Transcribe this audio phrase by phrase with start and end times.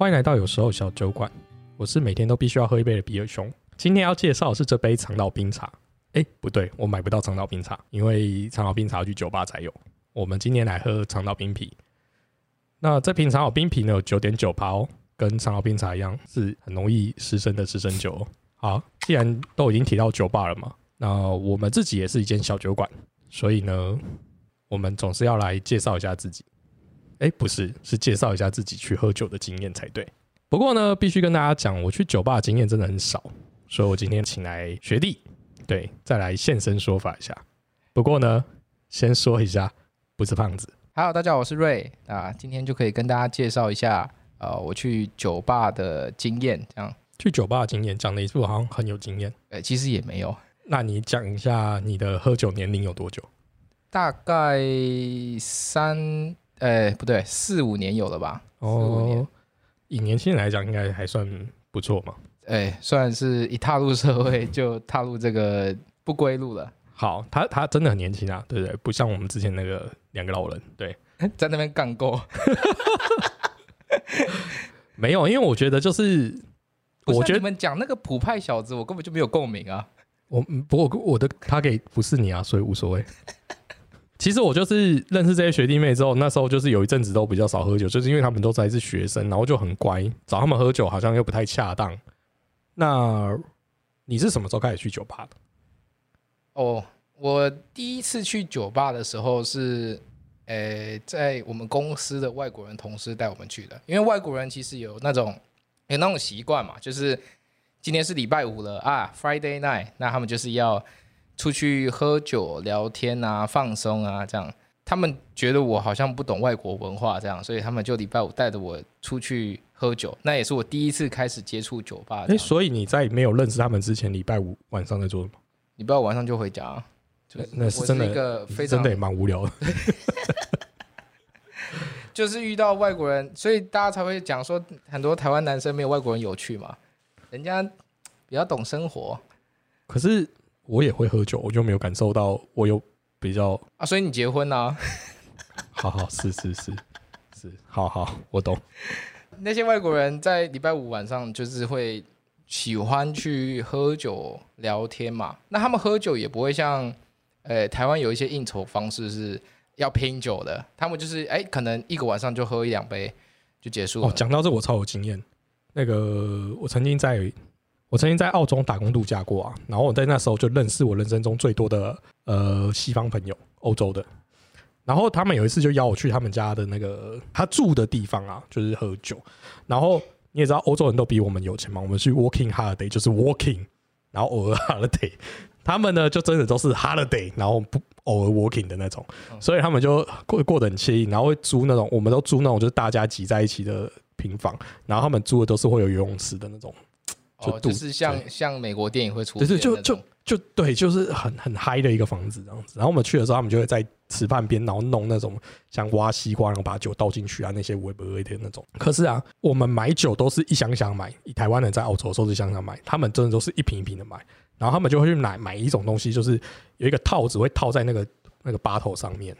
[0.00, 1.30] 欢迎来到有时候小酒馆，
[1.76, 3.52] 我是每天都必须要喝一杯的比尔熊。
[3.76, 5.70] 今天要介绍的是这杯长岛冰茶。
[6.14, 9.70] 哎，不对，我买不到长岛冰茶，因为长岛冰茶要去酒吧才有。
[10.14, 11.70] 我们今天来喝长岛冰啤。
[12.78, 14.88] 那这瓶长岛冰啤呢，有九点九趴哦，
[15.18, 18.26] 跟长岛冰茶一样，是很容易失身的失身酒哦。
[18.54, 22.88] 好，既然都已经提到酒吧了嘛，那我们自己也是一间小酒馆，
[23.28, 23.98] 所以呢，
[24.68, 26.42] 我们总是要来介绍一下自己。
[27.20, 30.06] 哎，不是，是介绍一下自己去喝酒的经验才对。
[30.48, 33.22] 不过呢，必须跟大家讲，我去酒吧的经验真的很少，
[33.68, 35.22] 所以我今天请来学弟，
[35.66, 37.36] 对，再来现身说法一下。
[37.92, 38.42] 不过呢，
[38.88, 39.70] 先说一下，
[40.16, 40.72] 不是胖子。
[40.94, 49.30] Hello，大家好，我是瑞啊，今天就可以跟大家介绍一下，呃，我去酒吧的经验，这样，去酒吧的经验讲的一副好像很有经验。
[49.50, 50.34] 呃，其实也没有，
[50.64, 53.22] 那你讲一下你的喝酒年龄有多久？
[53.90, 54.58] 大概
[55.38, 58.42] 三，呃，不对，四五年有了吧？
[58.60, 59.26] 哦，
[59.88, 61.28] 以年轻人来讲，应该还算
[61.70, 62.14] 不错嘛。
[62.46, 68.76] 哎，算是一踏入社会就踏入这个不归路了，好，他他真的很年轻啊，对不对？
[68.82, 70.96] 不像我们之前那个两个老人，对，
[71.36, 72.18] 在那边干够。
[74.96, 76.34] 没有，因为我觉得就是，
[77.06, 79.86] 我觉得你们讲那个普派小子，我根本就没有共鸣啊。
[80.28, 83.04] 我嗯不过我的他给不是你啊，所以无所谓。
[84.20, 91.98] 其实我就是认识这些学弟妹之后，那时候就是有一阵子都比较少喝酒，就是因为他们都还是学生，然后就很乖，找他们喝酒好像又不太恰当。
[92.74, 93.34] 那
[94.04, 95.36] 你是什么时候开始去酒吧的？
[96.52, 96.84] 哦，
[97.16, 99.98] 我第一次去酒吧的时候是，
[100.44, 103.80] 呃，在我们公司的外国人同事带我们去的。
[103.86, 105.34] 因为外国人其实有那种
[105.86, 107.18] 有那种习惯嘛，就是
[107.80, 110.84] 今天是礼拜五了啊，Friday night，那他们就是要
[111.40, 114.52] 出去喝酒、聊天啊、放松啊，这样。
[114.84, 120.14] 他们觉得我好像不懂外国文化，这样，所以他们就礼拜五带着我出去喝酒。
[120.20, 122.26] 那也是我第一次开始接触酒吧。
[122.36, 125.32] 所以你在没有认识他们之前，礼拜五晚上在做什么？
[125.76, 126.84] 礼拜五晚上就回家啊，
[127.26, 129.52] 就是那是真的一个非常真的也蛮无聊的。
[132.12, 136.76] 就是遇到外国人，所以大家才会讲说很多台湾男生没有外国人有趣嘛，
[137.30, 137.62] 人家
[138.28, 139.18] 比较懂生活
[139.86, 140.28] 可是
[140.70, 142.80] 我也会喝酒，我就没有感受到我有
[143.18, 144.76] 比较啊，所以你结婚啊，
[145.72, 146.72] 好好是是是
[147.36, 148.56] 是好好我懂。
[149.40, 152.04] 那些外国人在礼拜五晚上就是会
[152.46, 156.94] 喜欢去喝酒聊天嘛，那他们喝酒也不会像
[157.42, 159.42] 呃台湾有一些应酬方式是
[159.74, 163.12] 要拼酒的，他们就是哎可能一个晚上就喝一两杯
[163.60, 164.06] 就结束了。
[164.06, 165.20] 哦，讲到这我超有经验。
[165.72, 167.32] 那个我曾经在
[167.90, 174.02] 我曾经在澳洲打工度假过啊，然后我在那时候就认识我人生中最多的呃西方朋友，欧洲的。
[174.84, 179.20] 然后他们有一次就邀我去他们家的那个他住的地方啊，就是喝酒。
[179.66, 180.00] 然后
[180.32, 183.58] 你也知道欧洲人都比我们有钱嘛，我们去 working holiday 就是 working，
[184.10, 185.12] 然后偶尔 holiday。
[185.62, 189.04] 他们呢就真的都是 holiday，然后不偶尔 working 的那种，
[189.38, 196.74] 所以他们就过过得很惬意，然后会租那种我们都租那种就是大家挤在一起的平房，然后他们租的都是会有游泳池的那种，
[197.40, 202.74] 就哦，就是像像美国电影会出对对，就就就对，就是很很嗨的一个房子这样子。
[202.78, 205.38] 然后我们去的时候，他们就会在吃饭边，然后弄那种
[205.70, 208.64] 像挖西瓜，然后把酒倒进去啊，那些微不微的那种。
[208.78, 214.18] 可是啊，我们买酒都是一箱箱买，以台湾人在澳洲的时候是一箱箱买，他们真的都是一瓶一瓶的买。
[214.58, 216.38] 然后他们就会去买买一种东西，就是
[216.76, 218.06] 有一个套子会套在那个
[218.42, 219.34] 那个把头上面，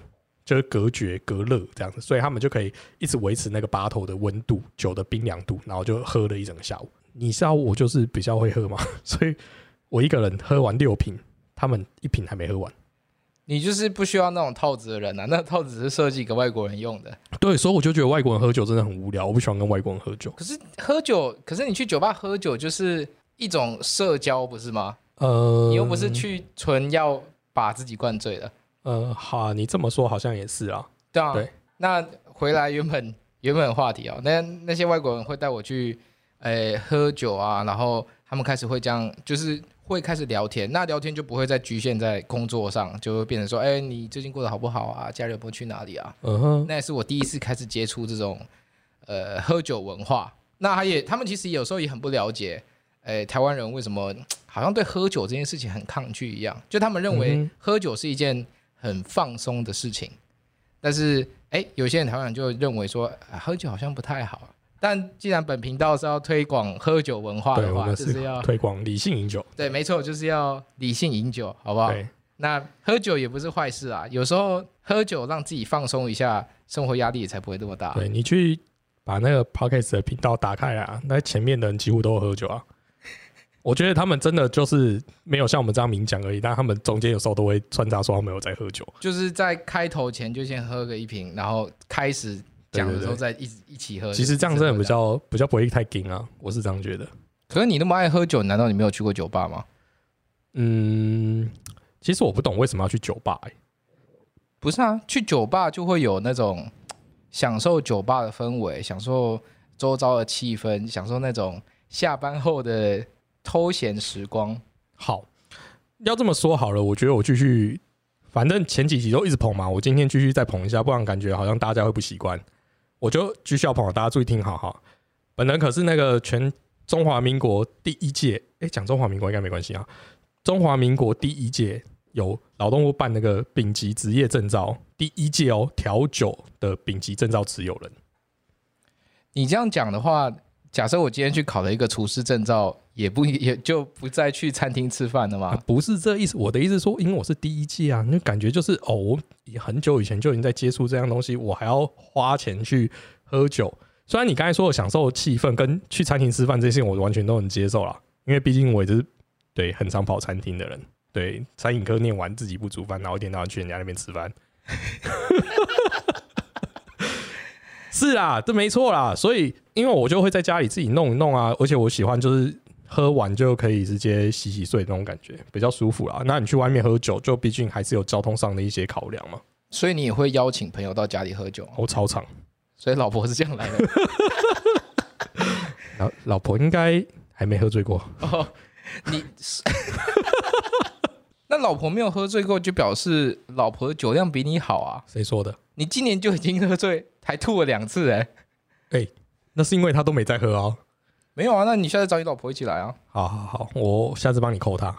[0.47, 6.89] 就是隔绝隔热这样子，所以他们就可以一直维持那个把头的温度、酒的冰凉度，然后就喝了一整个下午。
[7.13, 9.35] 你知道我就是比较会喝嘛， 所以
[9.89, 11.19] 我一个人喝完六瓶，
[11.55, 12.73] 他们一瓶还没喝完。
[13.47, 17.17] 你就是不需要那种套子的人啊， 那套子是设计给外国人用的。
[17.41, 20.31] 对，所以我就觉得外国人喝酒真的很无聊，我不喜欢跟外国人喝酒。
[20.33, 23.07] 可是喝酒，可是你去酒吧喝酒就是
[23.37, 24.97] 一种社交，不是吗？
[25.17, 27.21] 呃，你又不是去纯要
[27.53, 28.53] 把自己灌醉的，
[28.85, 30.87] 呃，好，你这么说好像也是啊。
[31.13, 31.33] 对啊。
[31.35, 31.49] 对
[31.79, 35.99] 那回来原本原本的话题啊，那那些外国人会带我去，
[36.41, 40.71] 诶、喝酒啊，然后他们开始会这样，就是会开始聊天。
[40.73, 45.11] 那聊天就不会再局限在工作上，就会变成说，哎、你最近过得好不好啊？
[45.11, 46.15] 家里有没有去哪里啊？
[46.23, 48.41] 嗯哼，那也是我第一次开始接触这种
[49.07, 50.33] 呃喝酒文化。
[50.59, 52.63] 那他也他们其实有时候也很不了解，
[53.05, 54.15] 诶、台湾人为什么
[54.47, 58.47] 好像对喝酒这件事情很抗拒一样，就他们认为嗯喝酒是一件
[58.77, 60.11] 很放松的事情，
[60.81, 64.49] 但是诶、有些人台湾人就认为说、啊喝酒好像不太好。
[64.81, 69.45] 但既然本频道是要推广喝酒文化对，的话，就是要 推广理性饮酒。
[69.55, 71.93] 对，没错，就是要理性饮酒，好不好？
[71.93, 77.93] 对，那喝酒也不是坏事啊，有时候喝酒让自己放松一下，生活压力也才不会那么大。
[77.93, 78.59] 对你去
[79.05, 82.63] 把把那个 podcast 的频道打开啊，那前面的人几乎都有喝酒啊。
[83.61, 88.87] 我觉得他们真的就是没有像我们这样明讲而已，但他们中间有时候都会穿插说他们有在喝酒。
[89.01, 92.41] 就是在开头前就先喝个一瓶，然后开始
[92.73, 94.13] 讲的时候再一一起喝。
[94.13, 94.85] 其实这样真的比。
[94.85, 97.07] 较比较不会太紧啊，我是这样觉得。
[97.49, 99.65] 可是你那么爱喝酒，难道你没有去过酒吧吗？
[100.55, 101.51] 嗯，
[102.01, 103.53] 其实我不懂为什么要去酒吧、欸，
[104.59, 106.69] 不是啊，去酒吧就会有那种
[107.31, 109.41] 享受酒吧的氛围，享受
[109.77, 113.07] 周遭的气氛，享受那种下班后的
[113.45, 114.61] 偷闲时光。
[114.97, 115.25] 好，
[115.99, 117.81] 要这么说好了，我觉得我继续，
[118.29, 122.41] 反正前几集都一直捧嘛，我今天继续再捧一下，不然感觉好像大家会不习惯。
[123.01, 124.83] 我就继续要捧，大家注意听好哈。
[125.35, 126.53] 本人可是那个全
[126.87, 129.85] 中华民国第一届，哎、讲中华民国应该没关系啊。
[130.45, 131.83] 中华民国第一届
[132.13, 137.91] 有劳动部办那个丙级职业证照，第一届哦，调酒的丙级证照持有人。
[139.33, 140.31] 你这样讲的话，
[140.73, 145.63] 假设我今天去考了一个厨师证照，也不也就不再去餐厅吃饭了啊吗？
[145.67, 149.19] 不是这意思，我的意思是说，因为我是第一季啊，那感觉就是哦，我
[149.59, 152.91] 很久以前就已经在接触这样东西，我还要花钱去
[153.25, 153.77] 喝酒。
[154.07, 159.05] 虽然你刚才说我享受气氛跟去餐厅吃饭这些事情，我完全都能接受啦，因为毕竟我也是
[159.53, 160.81] 对很常跑餐厅的人，
[161.13, 164.33] 对餐饮科念完自己不煮饭，然后一天到晚去人家那边吃饭。
[167.93, 172.55] 是啦，这没错啦，所以因为我就会在家里自己弄一弄啊，而且我喜欢就是
[172.87, 176.23] 喝完就可以直接洗洗睡那种感觉，比较舒服啦。
[176.27, 179.41] 那你去外面喝酒，就毕竟还是有交通上的一些考量嘛。
[179.71, 182.23] 所以你也会邀请朋友到家里喝酒，我超常，
[182.77, 183.79] 所以老婆是这样来的。
[185.99, 188.47] 老老婆应该还没喝醉过，哦，
[189.07, 189.25] 你
[191.49, 195.03] 那老婆没有喝醉过，就表示老婆的酒量比你好啊。
[195.07, 195.57] 谁说的？
[195.75, 198.29] 你今年就已经喝醉，还吐了两次哎、
[199.55, 200.77] 那是因为他都没在喝啊。
[201.35, 202.95] 没有啊，那你下次找你老婆一起来啊。
[203.09, 204.95] 好好好，我下次帮你扣他。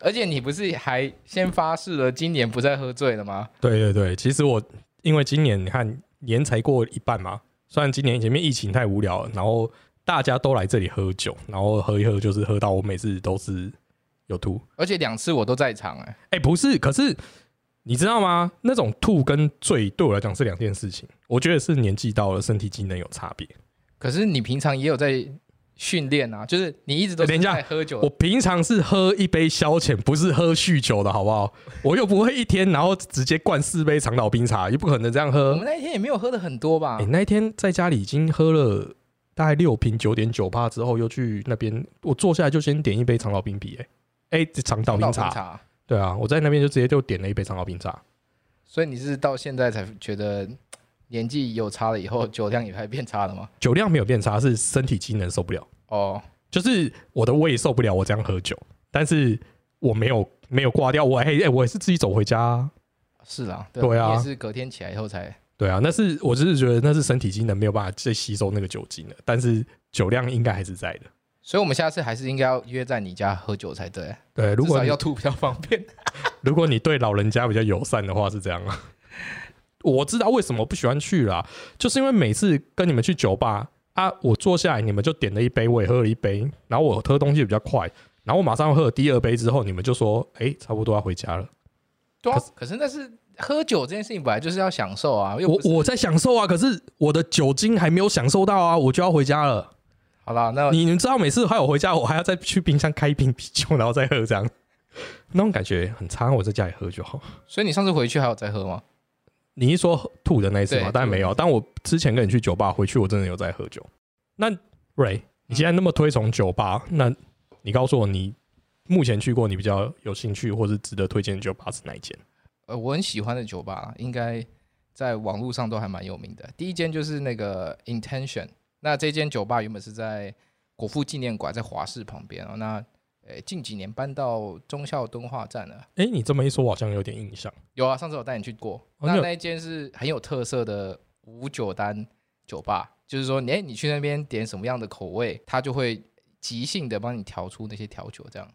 [0.00, 3.48] 而且你不是还先发誓了今年不再喝醉了吗？
[3.60, 4.60] 对对对，其实我
[5.02, 9.70] 因为今年你看年才过一半嘛，虽然今年前面疫情太无聊了，然后
[10.04, 13.70] 大家都来这里喝酒，然后喝一喝就是喝到我每次都是
[14.26, 14.60] 有吐。
[14.76, 17.14] 而且两次我都在场哎、哎、不是，可是
[17.82, 18.52] 你知道吗？
[18.62, 21.08] 那种吐跟醉对我来讲是两件事情。
[21.26, 23.48] 我觉得是年纪到了，身体机能有差别。
[23.98, 25.26] 可是你平常也有在
[25.76, 28.00] 训练啊，就是你一直都等一下在喝酒。
[28.00, 31.52] 我平常是喝一杯消遣，不是喝酗酒的好不好？
[31.82, 35.64] 我又不会一天然后直接灌四杯长岛冰茶，也不可能这样喝我喝们。
[35.64, 37.06] 那一天也没有喝的很多吧哎、？
[37.06, 38.94] 那一天在家里已经喝了
[39.34, 43.78] 大概六瓶九点九八之后，又去那边，我坐下来就先点一杯长岛冰啤、
[44.30, 45.58] 哎，哎，长岛冰冰，茶。
[45.90, 48.00] 对啊，我在那边就直接就点了一杯长岛冰茶。
[48.64, 50.48] 所以你是到现在才觉得
[51.08, 53.50] 年纪有差了以后，酒量也还变差了吗？
[53.58, 55.66] 酒量没有变差，是身体机能受不了。
[55.88, 58.56] 哦，就是我的胃受不了我这样喝酒，
[58.92, 59.36] 但是
[59.80, 62.70] 我没有没有挂掉，我还哎、我也是自己走回家、啊。
[63.24, 65.36] 是啊，对啊你也是隔天起来以后才。
[65.56, 71.06] 对啊，那是我只是觉得那是身体机能没有办法再吸收那个酒精了，但是酒量应该还是在的。
[71.42, 74.14] 所以我们下次还是应该要约在你家喝酒才对。
[74.34, 75.84] 对，如果要吐比较方便。
[76.42, 78.78] 如果你对老人家比较友善的话是这样啊。
[79.82, 81.46] 我知道为什么不喜欢去啦，
[81.78, 87.90] 就是因为每次跟你们去酒吧啊，我坐下来你们就点了一杯，我也喝了一杯，然后我喝东西比较快，
[88.24, 91.48] 然后我马上喝了第二杯之后，你们就说，哎、差不多要回家了。
[92.20, 99.70] 对啊可，可是那是喝酒这件事情本来就是要享受啊，我我在享受啊，可是我的酒精还没有享受到啊，我就要回家了。
[100.30, 104.48] 好啦，那你们知道，每次还有回家，我还要再去冰箱开一瓶啤酒，然后再喝，这样
[105.32, 106.32] 那种感觉很差。
[106.32, 107.20] 我在家里喝就好。
[107.48, 108.80] 所以你上次回去还有再喝吗？
[109.54, 110.82] 你一说吐的那一次吗？
[110.84, 111.34] 对当然没有。
[111.34, 113.84] 但我之前跟你去酒吧回去，我真的有在喝酒。
[114.36, 114.48] 那
[114.94, 117.12] Ray，你既然那么推崇酒吧，那
[117.62, 118.32] 你告诉我，你
[118.86, 122.16] 目前去过你比较有兴趣或是值得推荐的酒吧是哪一间？
[122.66, 124.46] 呃，我很喜欢的酒吧，应该
[124.94, 126.48] 在网络上都还蛮有名的。
[126.56, 128.46] 第一间就是那个 Intention，
[128.80, 130.34] 那这间酒吧原本是在
[130.76, 132.56] 国父纪念馆，在华视旁边哦。
[132.56, 132.84] 那
[133.26, 135.88] 呃近几年搬到忠孝敦化站了。
[135.96, 137.52] 哎、你这么一说，我好像有点印象。
[137.74, 138.76] 有啊，上次我带你去过。
[138.98, 142.06] 哦那那一间是很有特色的无酒单
[142.46, 146.02] 酒吧，就是说，你哎，你去那边点什么样的口味，它就会
[146.40, 148.50] 即兴的帮你调出那些调酒，这样。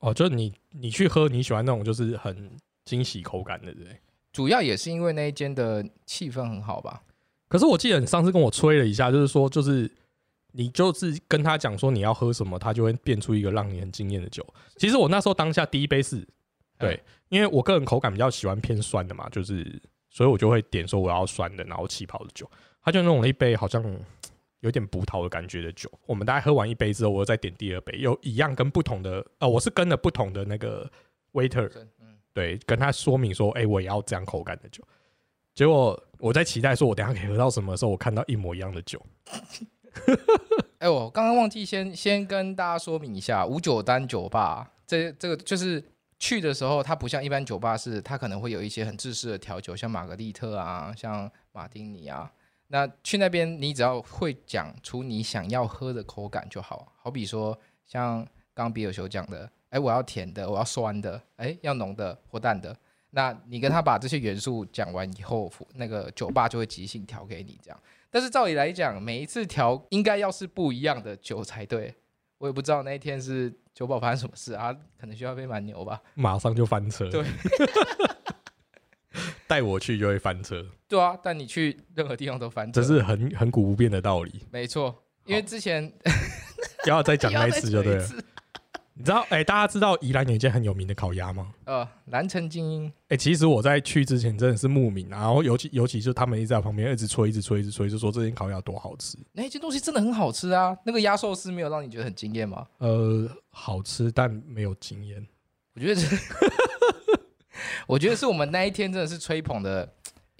[0.00, 3.96] 哦，就是你你去喝你喜欢那种就是很惊喜口感的，对不对？
[4.32, 7.02] 主要也是因为那一间的气氛很好吧？
[7.50, 9.90] 可是我记得你上次跟我吹了一下，就是说，就是
[10.52, 14.46] 你就是跟他讲说你要喝什么，他就会变出一个让你很惊艳的酒。
[14.76, 16.24] 其实我那时候当下第一杯是，
[16.78, 22.48] 对，因为我个人口感比较喜欢偏酸的嘛，就是所以我就会点说我要酸的，然后气泡的酒。
[22.82, 23.84] 他就弄了一杯好像
[24.60, 25.90] 有点葡萄的感觉的酒。
[26.06, 30.88] 我们大概喝完一杯之后，我又再点第二杯，又一样跟不同的呃，我是跟了不同的那个
[31.32, 31.68] waiter，
[32.00, 34.82] 嗯，对，跟他说明说，哎、我也要这样口感的酒。
[35.54, 39.00] 结果我在期待说，我等下可以喝到什么时候，我看到一模一样的酒。
[40.78, 45.82] 哎，我刚刚忘记先先跟大家说明一下，五九单酒吧这这个就是
[46.18, 52.30] 去的时候，它不像一般酒吧是，它可能会有一些很制式的调酒，像玛格丽特啊，像马丁尼啊。
[52.68, 56.92] 那去那边，你只要会讲出你想要喝的口感就好。
[56.96, 58.18] 好比说，像
[58.54, 62.76] 刚刚比尔修讲的，哎，我要甜的，我要酸的，哎，要浓的或淡的。
[63.10, 67.80] 那你跟他把这些元素讲完以后，那个酒吧就会即兴调给你这样。
[68.10, 71.94] 但是照理来讲，每一次调应该要是不一样的酒才对。
[72.38, 76.00] 我也不知道那一天是酒保发生什么事啊，可能需要被蛮牛吧。
[76.14, 77.24] 马上就翻车，对，
[79.46, 84.46] 带我去就会翻车，对啊，但你去任何地方都翻车，这是很很古不变的道理。
[84.50, 85.04] 没错。
[85.26, 85.92] 因为之前
[86.86, 88.08] 要再讲那一次就对了。
[89.00, 91.54] 你知道，哎、大家知道宜兰有一间很有名的烤鸭吗？
[91.64, 99.16] 呃，南城精英哎、其实我在去之前真的是慕名啊，然后尤其尤其是他们一直在旁边一直吹，一直吹，一直吹，就说这间烤鸭多好吃。
[99.32, 100.76] 那一件东西真的很好吃啊。
[100.84, 102.66] 那个鸭寿司没有让你觉得很惊艳吗？
[102.76, 105.26] 呃，好吃但没有惊艳。
[105.74, 106.16] 我觉得是，
[107.88, 109.90] 我觉得是我们那一天真的是吹捧的，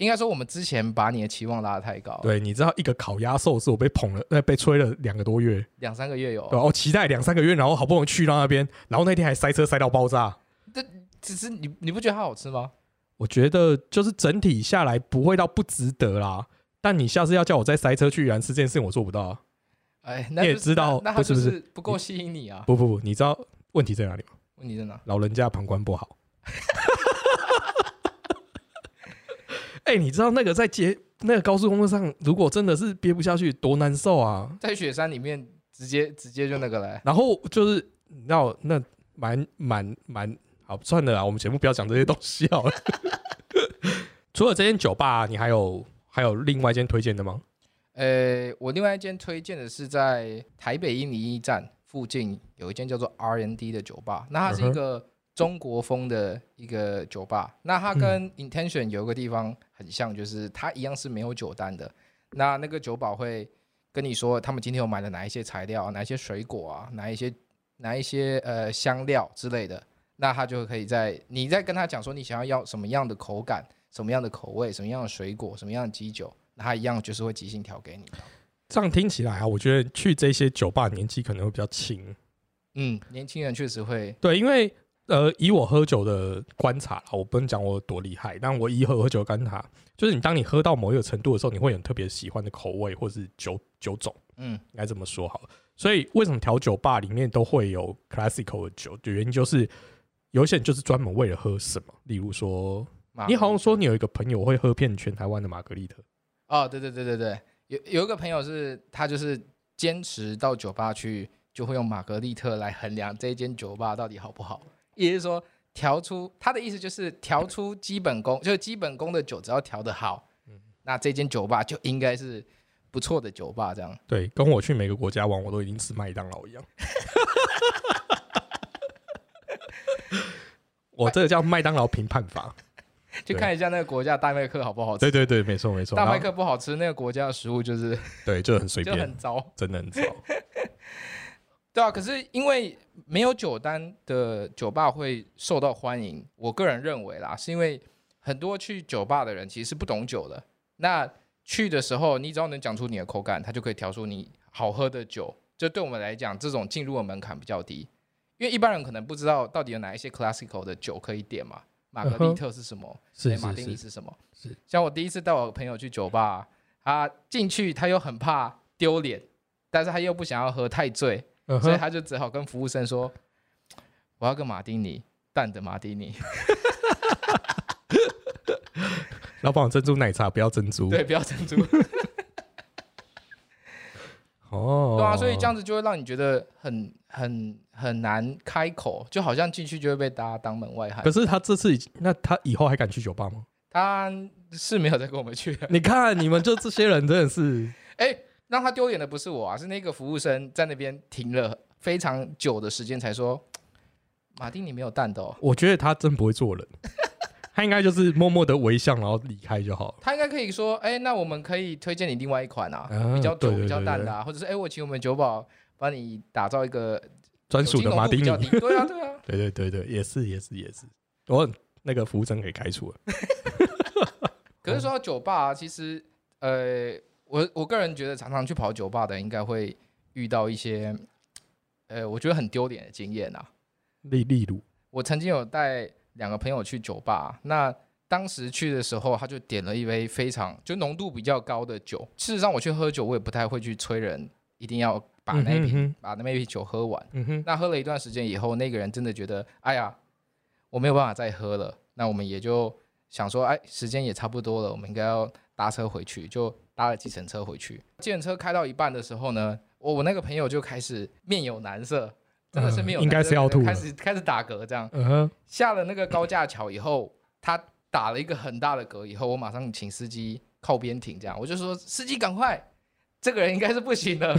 [0.01, 6.63] 应该说我们之前把你的期望拉得太高，，对，你知道一个烤鸭寿司，我被捧了，呃，被吹了两个多月，两三个月有对，吧？
[6.63, 10.35] 我期待两三个月，然后好不容易去到那边，然后那天还塞车塞到爆炸。
[10.73, 10.83] 这
[11.21, 12.71] 只是你你不觉得它好吃吗？
[13.17, 16.47] 我觉得就是整体下来不会到不值得啦。
[16.81, 19.39] 但你下次要叫我再塞车去宜兰吃这件事情，我做不到啊。
[20.01, 22.63] 哎，那就是你也知道那那它是不是是不够吸引你啊？
[22.65, 23.39] 不不不，你知道
[23.73, 24.31] 问题在哪里吗？
[24.55, 24.99] 问题在哪？
[25.05, 26.17] 老人家膀胱不好。
[29.91, 34.49] 哎、你知道那个在街那个高速公路上，如果真的是憋不下去，多难受啊！
[34.61, 38.81] 在雪山里面直接直接就那个嘞，然后就是你知道那
[39.15, 42.71] 蛮蛮蛮好，算了啦，我们节目不要讲这些东西好了。
[44.33, 47.41] 除了这间酒吧，你还有还有另外一间推荐的吗？
[47.95, 55.05] 呃，我另外一间推荐的是在台北一零一站附近有一间叫做 R N D 的酒吧，那它是一个
[55.41, 61.91] 中国风的一个酒吧，那它跟 Intention 有一个地方很像，就是它一样是没有酒单的，
[62.33, 63.49] 那那个酒保会
[63.91, 67.33] 跟你说他们今天有买了哪一些材料，啊哪一些水果啊，哪一些
[67.77, 69.81] 哪一些呃香料之类的，
[70.17, 78.05] 那他就可以在你在跟他讲说你想要要什么样的口感、什么样的口味、什么样的水果、什么样的基酒，那他一样就是会即兴调给你。
[78.69, 82.15] 这样听起来啊，我觉得去这些酒吧年纪可能会比较轻。
[82.75, 84.73] 嗯，年轻人确实会，对，因为
[85.11, 89.63] 呃，以我喝酒的观察啦，我不能讲我有多厉害，但我以喝喝酒的观察，
[89.97, 95.49] 就是你当你喝到某一个程度的时候，你会有特别喜欢的口味或是酒酒种，嗯，应该这么说好了。
[95.75, 98.95] 所以为什么调酒吧里面都会有 classical 的酒？
[98.97, 99.69] 的原因就是
[100.31, 102.87] 有一些人就是专门为了喝什么，例如说，
[103.27, 106.01] 你好像说你有一个朋友会喝遍全台湾的玛格丽特，
[106.47, 109.37] 哦，对对对对对，有有一个朋友是他就是
[109.75, 114.61] 坚持到酒吧去，就会用玛格丽特来衡量这一间酒吧到底好不好，
[114.95, 115.43] 也就是说
[115.73, 120.27] 调出他的意思就是调出基本功，就是基本功的酒只要调得好，
[120.83, 122.45] 那这间酒吧就应该是
[122.89, 123.97] 不错的酒吧，这样。
[124.07, 126.63] 对，跟我去每个国家玩，我都已经吃麦当劳一样。
[130.91, 132.55] 我这个叫麦当劳评判法。
[133.25, 135.01] 去看一下那个国家的大麦克好不好吃。
[135.01, 135.97] 对对对，没错没错。
[135.97, 139.51] 大麦克不好吃，那个国家的食物就是对，就很随便 就很，糟。
[139.53, 140.01] 真的很糟。
[141.73, 147.81] 对啊，可是因为没有酒单的酒吧会受到欢迎，我个人认为啦，是因为
[148.19, 150.43] 很多去酒吧的人其实是不懂酒的。
[150.77, 151.09] 那
[151.43, 155.33] 去的时候，你只要能讲出你的口感，他就可以调出你好喝的酒。
[155.57, 157.87] 这对我们来讲，这种进入的门槛比较低，
[158.37, 161.61] 因为一般人可能不知道到底有哪一些 classical 的酒可以点嘛。
[161.91, 162.99] 玛格丽特是什么？
[163.13, 164.17] 是哎马丁尼是是，是什么？
[164.33, 166.47] 是像我第一次带我朋友去酒吧，
[166.83, 169.21] 他进去他又很怕丢脸，
[169.69, 171.23] 但是他又不想要喝太醉，
[171.59, 173.11] 所以他就只好跟服务生说
[174.19, 175.01] ：“我要个马丁尼，
[175.33, 176.13] 淡的马丁尼，
[179.41, 180.89] 老板有珍珠奶茶不要珍珠。
[180.89, 181.65] 对，不要珍珠。
[184.49, 191.11] 哦，对啊，所以这样子就会让你觉得很很很难开口，就好像进去就会被大家当门外汉可。
[191.11, 193.45] 是他这次已经，那他以后还敢去酒吧吗？
[193.69, 194.11] 他
[194.51, 198.13] 是没有再跟我们去的，你看，你们就这些人真的是， 哎，
[198.51, 203.41] 让他丢脸的不是我啊，是那个服务生在那边停了非常久的时间才说。
[204.39, 206.67] 马丁你没有蛋的哦，我觉得他真不会做人。
[207.53, 209.95] 他应该就是默默的微笑，然后离开就好了。
[210.01, 216.99] 他应该可以说，哎，那我们可以推荐你另外一款啊，啊比较酒对对比较淡的啊，或者是哎，我请我们酒保帮你打造一个
[217.49, 218.31] 专属的马丁对
[218.75, 219.13] 啊，对啊。
[219.27, 220.85] 对对对对，也是也是也是。
[221.27, 221.47] 我
[221.83, 222.97] 那个服务生可以开除了。
[224.63, 226.03] 可是说到酒吧、啊，其实
[226.39, 226.93] 呃，
[227.31, 229.75] 我我个人觉得，常常去跑酒吧的，应该会
[230.13, 230.93] 遇到一些
[231.87, 233.49] 呃，我觉得很丢脸的经验啊。
[234.01, 234.59] 例例如，
[234.89, 237.73] 我曾经有带两个朋友去酒吧，那
[238.09, 242.05] 当时去的时候，他就点了一杯非常就浓度比较高的酒。
[242.17, 247.07] 事实上，我去喝酒，我也不太会去催人一定要把那瓶、把那杯酒喝完。
[247.13, 249.95] 嗯，那喝了一段时间以后，那个人真的觉得，哎呀，
[250.69, 251.73] 我没有办法再喝了。
[251.93, 252.75] 那我们也就
[253.09, 257.79] 想说，哎，时间也差不多了，我们应该要搭车回去，就搭了计程车回去。
[257.99, 262.11] 计程车开到一半的时候呢，我我那个朋友就开始面有难色，
[262.51, 264.89] 真的是面有难色、嗯应该是要吐开始开始打嗝这样。
[264.93, 272.59] 嗯，下了那个高架桥以后，他打了一个很大的嗝以后，我马上请司机靠边停，这样我就说司机赶快，
[273.21, 274.35] 这个人应该是不行了。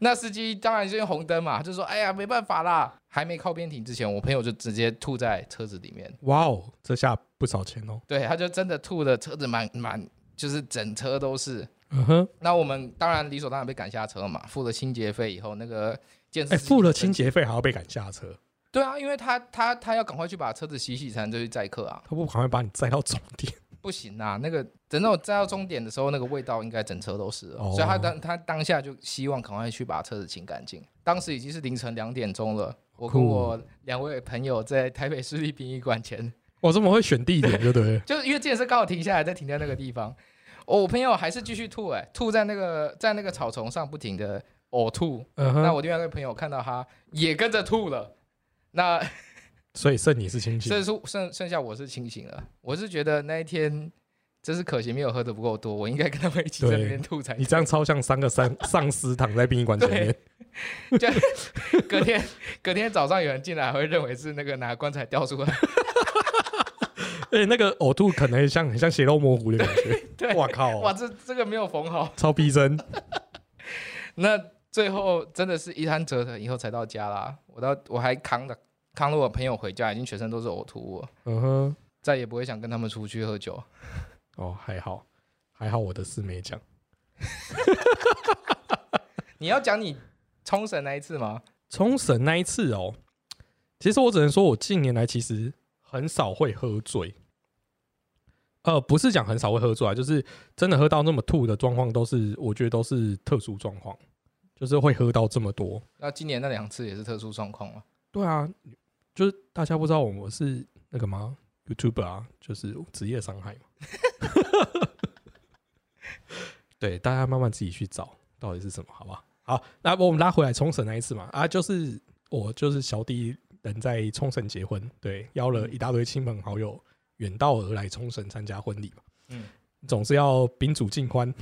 [0.00, 8.00] 那司机当然就用红灯嘛，就说哎呀没办法啦，还没靠边停之前，我朋友就直接吐在车子里面，哇哦，这下不少钱哦。
[8.06, 11.66] 对，他就真的吐的车子满满，就是整车都是。
[11.90, 15.98] 嗯哼，那我们当然理所当然被赶下车嘛，付了清洁费以后，那个
[16.30, 18.38] 健身哎，付了清洁费还要被赶下车，
[18.70, 22.02] 对啊，因为他他他要赶快去把车子洗洗才能就去载客啊。
[22.06, 23.50] 他不赶快把你载到终点？
[23.80, 30.82] 不行啊，那个等到我载到终点的时候，那个味道应该整车都是了，哦所以他当他当下就希望赶快去把车子清干净。
[31.04, 37.58] 当时已经是凌晨两点钟了，我跟我两位朋友在台北市立殡仪馆前，我怎么会选地点？
[37.60, 37.98] 对不对？
[38.00, 40.14] 就是因为这件事刚好停下来，再停在那个地方。
[40.66, 44.42] 哦，我朋友还是继续吐、哎，吐在那个在那个草丛上不停的
[44.72, 45.24] 呕吐。
[45.36, 48.14] 那我另外一个朋友看到他也跟着吐了，
[48.72, 49.00] 那
[49.78, 50.82] 所以剩你是清醒剩。
[50.82, 53.92] 剩剩剩下我是清醒了，我是觉得那一天
[54.42, 57.38] 真是可惜没有喝的不够多，我应该跟他们一起在那边 吐才对。
[57.38, 60.16] 你这样超像三个丧 丧尸躺在殡仪馆前面。
[60.98, 61.08] 就
[61.82, 62.20] 隔天
[62.60, 65.54] 隔天早上有人进来，还会认为是那个拿棺材掉出来。
[67.30, 70.02] 哎，那个呕吐可能很像很像血肉模糊的感觉。
[70.16, 70.76] 对，哇靠！
[70.78, 72.12] 哇，这这个没有缝好。
[72.16, 72.76] 超逼真。
[74.16, 74.36] 那
[74.72, 77.36] 最后真的是一摊折腾，以后才到家啦。
[77.46, 78.56] 我到我还扛了
[78.98, 83.62] 扛了我朋友回家，已经全身都是呕吐物了，嗯哼，再也不会想跟他们出去喝酒。
[84.34, 85.06] 哦，还好，
[85.52, 86.60] 还好我的事没讲。
[89.38, 89.96] 你要讲你
[90.44, 91.44] 冲绳那一次吗？
[91.70, 92.92] 冲绳那一次哦，
[93.78, 97.14] 其实我只能说，我近年来其实很少会喝醉。
[98.62, 103.96] 呃，不是讲很少会喝醉啊，就是真的喝到那么吐的状况，都是我觉得都是特殊状况，
[104.56, 105.80] 就是会喝到这么多。
[105.98, 107.84] 那今年那两次也是特殊状况吗？
[108.10, 108.48] 对啊，
[109.18, 113.60] 就是大家不知道我们是那个吗？YouTuber 啊，就是职业伤害嘛。
[116.78, 119.24] 对，大家慢慢自己去找到底是什么，好不好？
[119.42, 122.00] 好，那我们拉回来冲绳那一次嘛，啊，就是
[122.30, 126.80] 我就是小弟人在冲绳结婚，对，邀了一大堆亲朋好友
[127.16, 129.46] 远道而来冲绳参加婚礼嘛，嗯，
[129.88, 131.34] 总是要宾主尽欢，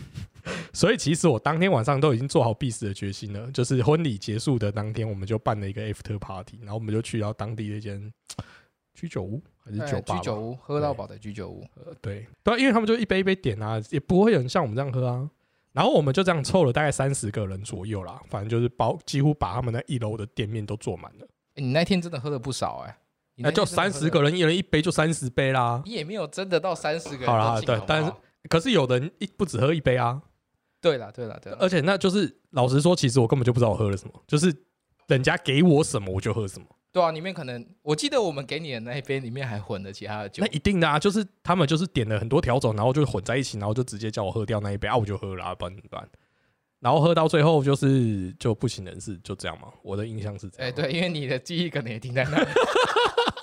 [0.77, 8.13] 所以其实我当天晚上都已经做好必死的决心了，就是婚礼结束的当天，我们就办了一个 after party，然后我们就去到当地的一间
[8.93, 11.65] 居酒屋还是哎酒吧吧，居酒屋，喝到饱的居酒屋。
[11.77, 15.31] 呃，对对啊，因为他们就一杯一杯点啊，也不会有人像我们这样喝啊。
[15.73, 21.25] 然后我们就这样凑了大概三十个人左右啦，反正就是包几乎把他们那一楼的店面都坐满了。
[21.55, 22.99] 欸你那天真的喝了不少哎、
[23.37, 25.81] 你那就三十个，人，一人一杯就三十杯啦。
[25.87, 28.13] 你也没有真的到三十个人好好不对但是
[28.51, 30.21] 可是有人一不止喝一杯啊，
[30.81, 34.55] 对了对了对了，而且那就是老实说，其实我根本就不知道我喝了什么，就是
[35.09, 36.67] 人家给我什么我就喝什么。
[36.93, 46.09] 对啊，里面可能我记得我们给你的那一杯里面还混了其他的酒那，一定的啊，就是他们就是点了很多调酒，然后就混在一起，然后就直接叫我喝掉那一杯啊，我就喝了、啊，不然怎么办？
[46.81, 49.69] 然后喝到最后就是就不省人事，就这样嘛。
[49.83, 50.75] 我的印象是这样哎、样。
[50.75, 52.47] 对，因为你的记忆可能也停在那里。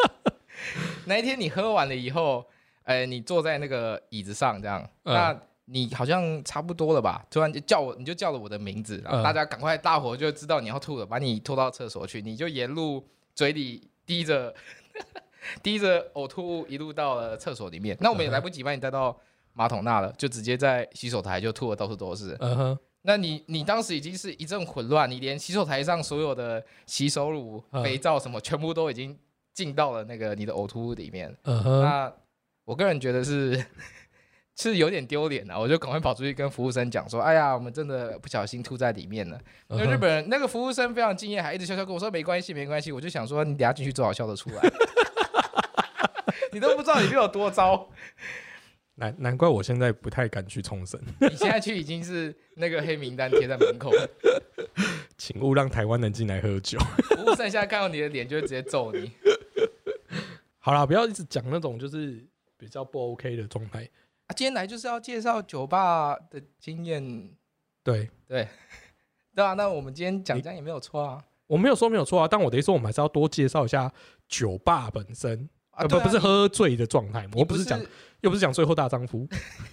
[1.06, 2.46] 那一天你喝完了以后，
[2.84, 7.26] 哎、你坐在那个椅子上这样，嗯那你好像差不多了吧？
[7.30, 14.54] 突然就叫我，你就叫了我的名字，然后嗯大家赶快，大伙就知道你要吐了，把你拖到厕所去，你就沿路嘴里滴着
[15.63, 17.97] 滴着呕吐物，一路到了厕所里面。
[17.99, 19.17] 那我们也来不及把你带到
[19.54, 22.36] 马桶那了，就直接在洗手台就吐的到处都是。
[22.39, 29.17] 嗯哼，那你你当时已经是一阵混乱，你连洗手台上所有的洗手乳、嗯肥皂什么，全部都已经
[29.54, 31.36] 进到了那个你的呕吐物里面。
[31.43, 32.13] 嗯哼，那
[32.65, 33.63] 我个人觉得是
[34.55, 39.39] 是有点丢脸了，我就赶快跑出去跟服务生讲说：“哎呀，我们真的不小心吐在里面了。”
[39.69, 44.61] 那日本人那个服务生非常敬业，还一直笑笑跟我说：“没关系，没关系。”我就想说，你等下进去最好笑的出来。
[46.53, 47.89] 你都不知道里面有多糟。
[48.95, 54.07] 难难怪我现在不太敢去冲绳， 你现在去已经是那个黑名单贴在门口了，
[55.17, 56.77] 请勿让台湾人进来喝酒。
[57.09, 59.11] 服务生现在看到你的脸就会直接揍你。
[60.59, 62.23] 好啦，不要一直讲那种就是
[62.55, 63.89] 比较不 OK 的状态。
[64.34, 67.30] 啊，今天来就是要介绍酒吧的经验，
[67.84, 68.48] 对对
[69.36, 69.54] 对啊。
[69.54, 71.24] 那我们今天讲这样也没有错啊。
[71.46, 73.91] 我没有说没有错啊，但我的意思说，我们还是要多介绍一下
[74.28, 77.28] 酒吧本身，啊，呃，不不是喝醉的状态。
[77.34, 77.80] 我不不是讲，
[78.22, 79.28] 又不是讲最后大丈夫。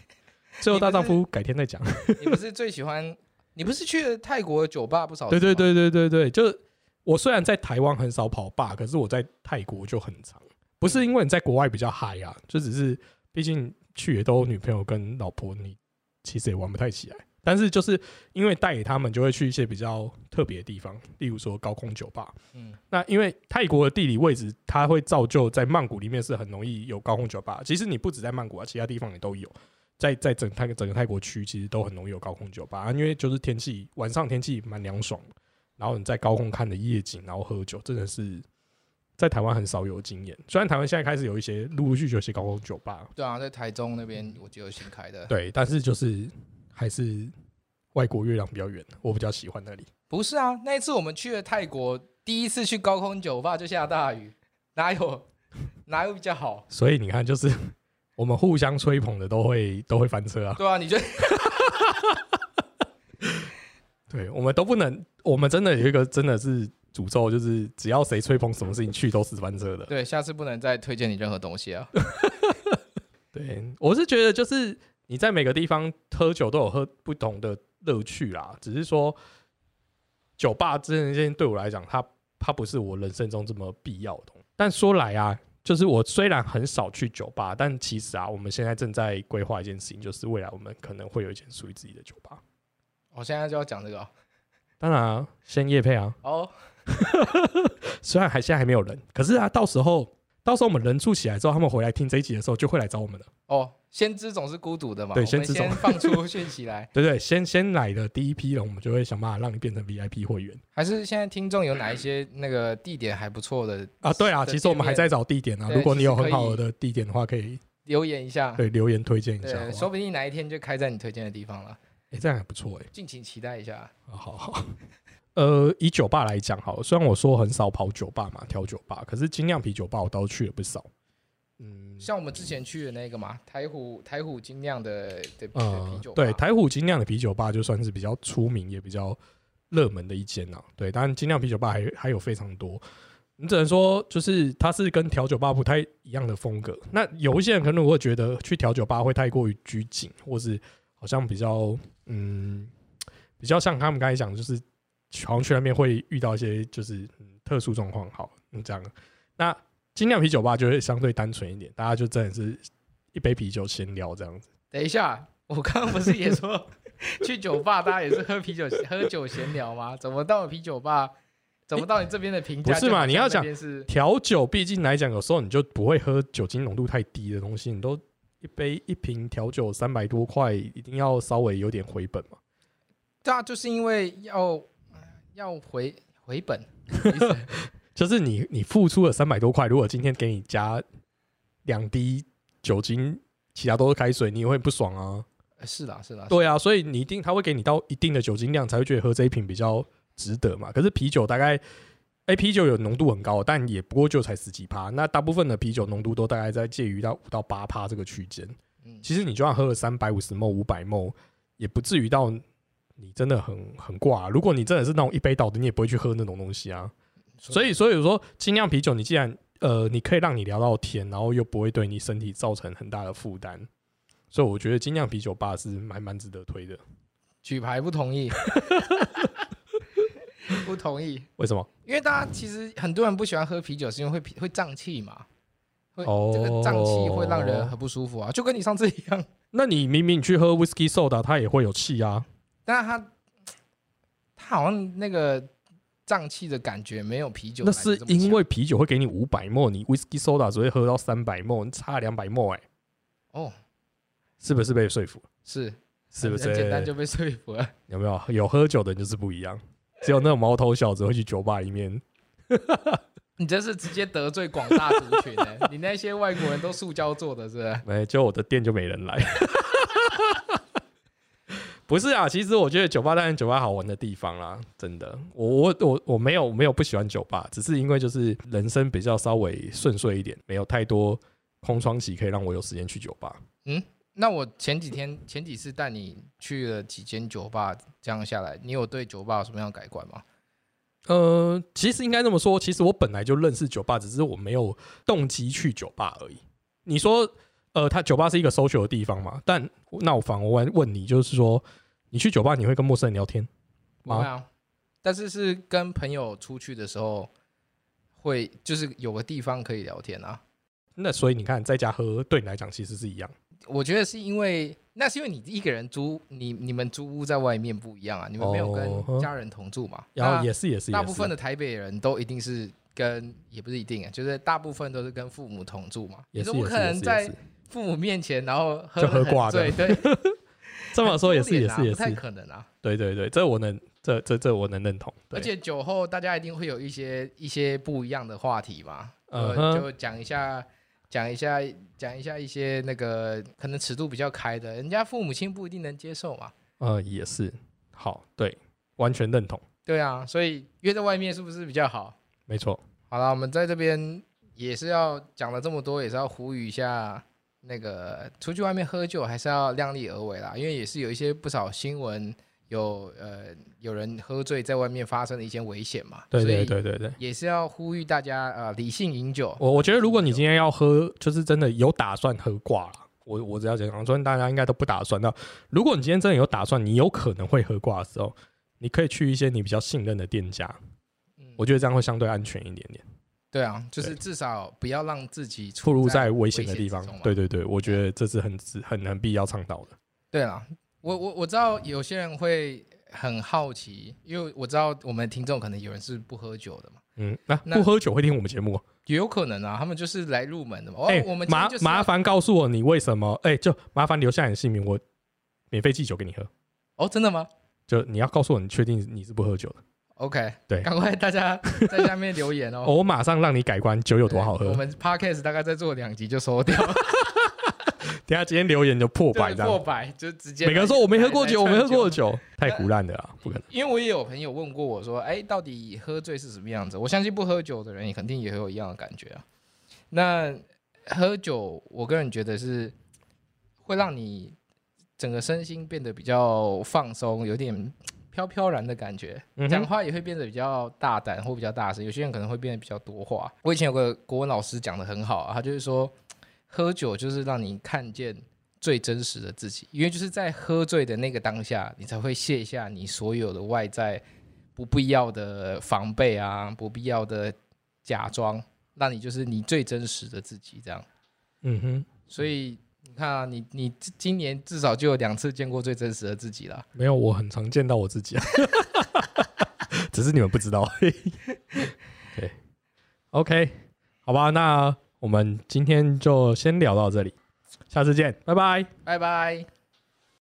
[0.61, 1.81] 最后大丈夫改天再讲。
[2.21, 3.17] 你不是最喜欢？
[3.55, 5.31] 你不是去了泰国的酒吧不少？
[5.31, 6.61] 对对对对对对，就是
[7.03, 10.41] 我虽然在台湾很少跑吧，可是我在泰国就很长。
[10.79, 12.99] 不是因为你在国外比较嗨啊，就只是
[13.33, 15.77] 毕竟去也都女朋友跟老婆，你
[16.23, 17.17] 其实也玩不太起来。
[17.43, 17.99] 但是就是
[18.33, 22.35] 因为带给他们，就会去一些比较特别的地方，例如说高空酒吧。
[22.55, 27.63] 嗯，那因为泰国的地理位置，它会造就在曼谷里面是很容易有高空酒吧。
[27.65, 29.51] 其实你不止在曼谷啊，其他地方也都有。
[29.97, 35.21] 在在整泰整个泰国区，其实都很容易有高空酒吧，啊因为就是天气晚上天气蛮凉爽，
[35.77, 38.43] 然后你在高空看的夜景，然后喝酒，真的是
[39.21, 40.35] 在台湾很少有经验。
[40.49, 45.27] 虽然台湾现在开始有一些陆陆续续有些高空酒吧，对啊，在台中那边我记得有新开的。
[45.27, 46.27] 对，但是就是
[46.73, 47.29] 还是
[47.93, 49.87] 外国月亮比较圆，我比较喜欢那里。
[50.09, 54.33] 不是啊，那一次我们去了泰国，第一次去高空酒吧就下大雨，
[54.73, 55.23] 哪有
[55.85, 56.65] 哪有比较好？
[56.71, 57.53] 所以你看，就是
[58.17, 60.55] 我们互相吹捧的都会都会翻车啊。
[60.57, 61.05] 对啊，你觉得？
[64.09, 69.87] 对，我们都不能，我们真的有一个真的是诅咒，就是只要谁吹捧什么事情去都是翻车的。
[69.87, 71.89] 对，下次不能再推荐你任何东西啊。
[73.33, 74.77] 对，我是觉得就是
[75.07, 79.15] 你在每个地方喝酒都有喝不同的乐趣啦，只是说
[80.37, 82.05] 酒吧这件事情对我来讲，它
[82.39, 84.45] 它不是我人生中这么必要的东西。
[84.57, 92.43] 但说来啊，就是我虽然很少去酒吧，但其实啊，我们现在正在规划一件事情，就是未来我们可能会有一间属于自己的酒吧。
[93.13, 94.09] 我现在就要讲这个哦
[94.79, 96.51] 当然、啊，先夜配啊，哦，
[98.03, 103.27] 虽然还现在还没有人，可是啊，到时候到时候我们人数起来之后，他们回来听这一集的时候，就会来找我们了。
[103.47, 105.15] 哦，先知总是孤独的嘛。
[105.15, 114.13] 对先知总先 放出讯息来，对对，先先来的第一批人，我们就会想办法让你变成 VIP 会员还是现在听众有哪一些那个地点还不错的啊。
[114.13, 115.69] 对啊，其实我们还在找地点啊。
[115.75, 118.53] 如果你有很好的地点的话，可以留言一下？
[118.57, 119.71] 对留言推荐一下。
[119.73, 121.77] 说不定哪一天就开在你推荐的地方了，
[122.13, 122.87] 哎，这样还不错哎。
[122.93, 123.91] 敬请期待一下。
[124.07, 124.65] 好好好。
[125.41, 130.85] 呃，以酒吧来讲，好了，虽然我说很少跑酒吧嘛，挑酒吧，可是精酿啤酒吧我倒是去了不少。
[131.61, 139.19] 嗯，像我们之前去的那个嘛，台虎台虎精酿的的啤酒吧，对，台虎精酿的啤酒吧就算是比较出名，也比较
[139.71, 140.63] 热门的一间呐。
[140.77, 142.79] 对，当然精酿啤酒吧还还有非常多，
[143.37, 146.79] 你只能说就是它是跟调酒吧不太一样的风格。
[146.93, 150.61] 那有一些人可能会觉得去调酒吧会太过于拘谨，或是
[150.93, 151.75] 好像比较
[152.05, 152.69] 嗯
[153.39, 154.61] 比较像他们刚才讲，就是
[155.25, 158.11] 好像去那边会遇到一些就是、嗯、特殊状况。
[158.11, 158.83] 好，嗯这样，
[159.37, 159.57] 那
[159.95, 162.59] 精酿啤酒吧就会相对单纯一点，大家就真的是
[163.13, 164.49] 一杯啤酒闲聊这样子。
[164.71, 166.67] 等一下，我刚刚不是也说
[167.25, 169.97] 去酒吧大家也是喝啤酒喝酒闲聊吗？
[169.97, 171.11] 怎么到了啤酒吧？
[171.67, 173.45] 怎么到你这边的评价不是嘛你要讲
[173.87, 177.97] 调酒毕竟来讲，有时候你就不会喝酒精浓度太低的东西，你都
[178.41, 182.39] 一杯一瓶调酒三百多块，一定要稍微有点回本嘛。
[183.23, 184.61] 对啊，就是因为要
[185.41, 186.61] 要回回本，
[187.95, 190.83] 就是你你付出了三百多块，如果今天给你加
[191.63, 192.23] 两滴
[192.63, 193.19] 酒精，
[193.55, 195.25] 其他都是开水，你也会不爽啊。
[195.59, 200.71] 呃是啦是啦，对啊，所以你一定他会给你到一定的酒精量，才会觉得喝这一瓶比较值得嘛。
[200.73, 201.59] 可是啤酒大概，
[202.27, 204.91] 哎、啤酒有浓度很高，但也不过就才十几趴。
[204.91, 208.47] 那大部分的啤酒浓度都大概在介于到五到八趴这个区间。
[208.85, 211.13] 嗯，其实你就算喝了三百五十 ml、五百 ml，
[211.57, 212.31] 也不至于到
[213.01, 216.91] 你真的很很挂、如果你真的是那种一杯倒的，你也不会去喝那种东西啊。
[217.39, 223.67] 所以，所以说精酿啤酒，你既然呃，你可以让你聊到天，然后又不会对你身体造成很大的负担，
[224.29, 226.79] 所以我觉得精酿啤酒吧是蛮蛮值得推的。
[227.43, 228.31] 举牌不同意，
[230.67, 231.67] 不同意，为什么？
[231.87, 235.25] 因为大家其实很多人不喜欢喝啤酒，是因为会会胀气嘛，
[235.95, 239.25] 会、哦这个胀气会让人很不舒服啊，就跟你上次一样。
[239.53, 242.27] 那你明明你去喝 whiskey soda，它也会有气啊。
[242.71, 243.07] 但是它
[244.37, 245.45] 它好像那个
[246.07, 252.61] 胀气的感觉没有啤酒那是因为啤酒会给你五百 ml，你 whisky soda 只会喝到三百你差两百 ml，哎、
[253.33, 253.53] 哦
[254.39, 255.21] 是不是被说服？
[255.45, 255.75] 是
[256.11, 256.47] 是不是？
[256.47, 257.69] 很简单就被说服了？
[257.89, 259.59] 有没有有喝酒的人就是不一样，
[260.03, 262.01] 只有那种毛头小子会去酒吧里面。
[263.37, 267.81] 你这是直接得罪广大族群呢、 你那些外国人都塑胶做的，是不是？
[267.85, 269.19] 没，就我的店就没人来。
[271.91, 275.19] 不是啊，其实我觉得酒吧当然酒吧好玩的地方啦，真的。
[275.35, 281.19] 我我我我没有没有不喜欢酒吧，只是因为就是人生比较稍微顺遂一点，没有太多
[281.59, 283.35] 空窗期可以让我有时间去酒吧。
[283.65, 290.23] 嗯那我前几天前几次带你去了几间酒吧，这样下来，你有对酒吧有什么样的改观吗？
[291.09, 296.39] 呃，其实应该这么说，其实我本来就认识酒吧，只是我没有动机去酒吧而已。
[296.85, 297.29] 你说，
[297.73, 299.41] 呃，他酒吧是一个 social 的地方嘛？
[299.45, 299.69] 但
[300.01, 301.63] 那我反而问问你，就是说，
[302.11, 303.47] 你去酒吧你会跟陌生人聊天
[304.03, 304.17] 吗？
[304.17, 304.45] 不会啊，
[305.03, 307.29] 但是是跟朋友出去的时候，
[308.17, 310.41] 会就是有个地方可以聊天啊。
[310.95, 313.31] 那所以你看，在家喝对你来讲其实是一样。
[313.67, 320.05] 我觉得是因为那是因为你一个人租，你你们租屋在外面不一样啊，你们没有哦跟家人同住嘛。
[320.15, 326.19] 然后也是也是，大部分的的台北人都一定是跟，也不是一定啊，就是大部分都是跟父母同住嘛。
[326.33, 330.17] 也是也是可能在也是也是父母面前，然后喝就喝挂的 对，对，
[330.93, 332.67] 这么说也是也是也不太是，可能啊。
[332.83, 335.13] 对对对，这我能这这这我能认同。
[335.31, 340.65] 而且酒后大家一定会有一些一些不一样的话题嘛，呃，嗯就讲一下
[341.09, 341.61] 讲一下
[341.97, 346.53] 讲一下一些那个可能尺度比较开的，人家父母亲不一定能接受嘛。
[346.79, 347.53] 呃也是
[347.93, 348.57] 好，对，
[348.97, 352.19] 完全认同，对啊，所以约在外面是不是比较好？
[352.47, 352.79] 没错。
[353.11, 354.23] 好了，我们在这边
[354.55, 357.23] 也是要讲了这么多，也是要呼吁一下，
[357.63, 362.35] 那个出去外面喝酒还是要量力而为啦，因为也是有一些不少新闻
[362.69, 363.47] 有呃
[363.81, 367.13] 有人喝醉在外面发生的一些危险嘛，对对对对对。
[367.19, 369.57] 也是要呼吁大家呃理性饮酒。
[369.61, 372.93] 我我觉得，如果你今天要喝，就是真的有打算喝挂了。
[373.25, 375.21] 我我只要讲，昨天大家应该都不打算。
[375.21, 375.33] 那
[375.69, 378.35] 如果你今天真的有打算，你有可能会喝挂的时候，
[378.79, 380.67] 你可以去一些你比较信任的店家，
[381.39, 383.05] 嗯我觉得这样会相对安全一点点，
[383.51, 387.05] 对啊，就是至少不要让自己出入在危危险的地方。
[387.23, 389.99] 对对对，我觉得这是很很很必要倡导的。
[390.31, 390.65] 对啊，
[391.01, 398.83] 我我我知道有些人会很好奇，因为我知道我们听众可能有人是不喝酒的嘛，嗯，那、那不喝酒会听我们节目啊？
[399.07, 400.99] 也有可能啊，他们就是来入门的嘛。
[401.01, 403.35] 哦，哎、我们麻麻烦告诉我你为什么？
[403.43, 404.97] 哎、就麻烦留下你的姓名，我
[405.71, 406.47] 免费寄酒给你喝。
[406.95, 407.45] 哦，真的吗
[407.85, 409.83] 就你要告诉我，你确定你是不喝酒的，
[410.21, 411.57] ？OK，对赶快大家
[411.91, 412.85] 在下面留言哦。
[412.93, 414.69] 我马上让你改观酒有多好喝。
[414.69, 416.77] 我们 Podcast 大概再做两集就收掉，
[418.27, 422.39] 等下今天留言就破百破百就直接每个人说我没喝过酒，我没喝过酒。
[422.59, 423.65] 太胡乱的啦，不可能。
[423.71, 426.99] 因为我也有朋友问过我说，哎，到底喝醉是什么样子？
[426.99, 429.43] 我相信不喝酒的人也肯定也会有一样的感觉啊。
[430.11, 430.55] 那
[431.07, 432.93] 喝酒，我个人觉得是
[433.85, 434.53] 会让你
[435.17, 437.91] 整个身心变得比较放松，有点
[438.31, 442.05] 飘飘然的感觉，讲话也会变得比较大胆或比较大声。
[442.05, 443.53] 有些人可能会变得比较多话。
[443.63, 446.11] 我以前有个国文老师讲的很好、啊，他就是说，
[446.67, 448.35] 喝酒就是让你看见
[448.81, 454.23] 最真实的自己，因为就是在喝醉的那个当下，你才会卸下你所有的外在
[454.73, 457.53] 不必要的防备啊，不必要的
[458.03, 458.63] 假装，
[458.95, 461.05] 让你就是你最真实的自己这样。
[461.63, 466.85] 嗯哼，所以你看啊，你你今年至少就有两次见过最真实的自己了。
[466.93, 468.45] 没有，我很常见到我自己啊，
[470.13, 470.89] 只是你们不知道。
[472.37, 472.51] 对
[473.31, 473.71] ，OK，
[474.21, 477.35] 好吧，那我们今天就先聊到这里，
[477.89, 478.87] 下次见，拜拜。
[479.05, 479.80] 拜拜。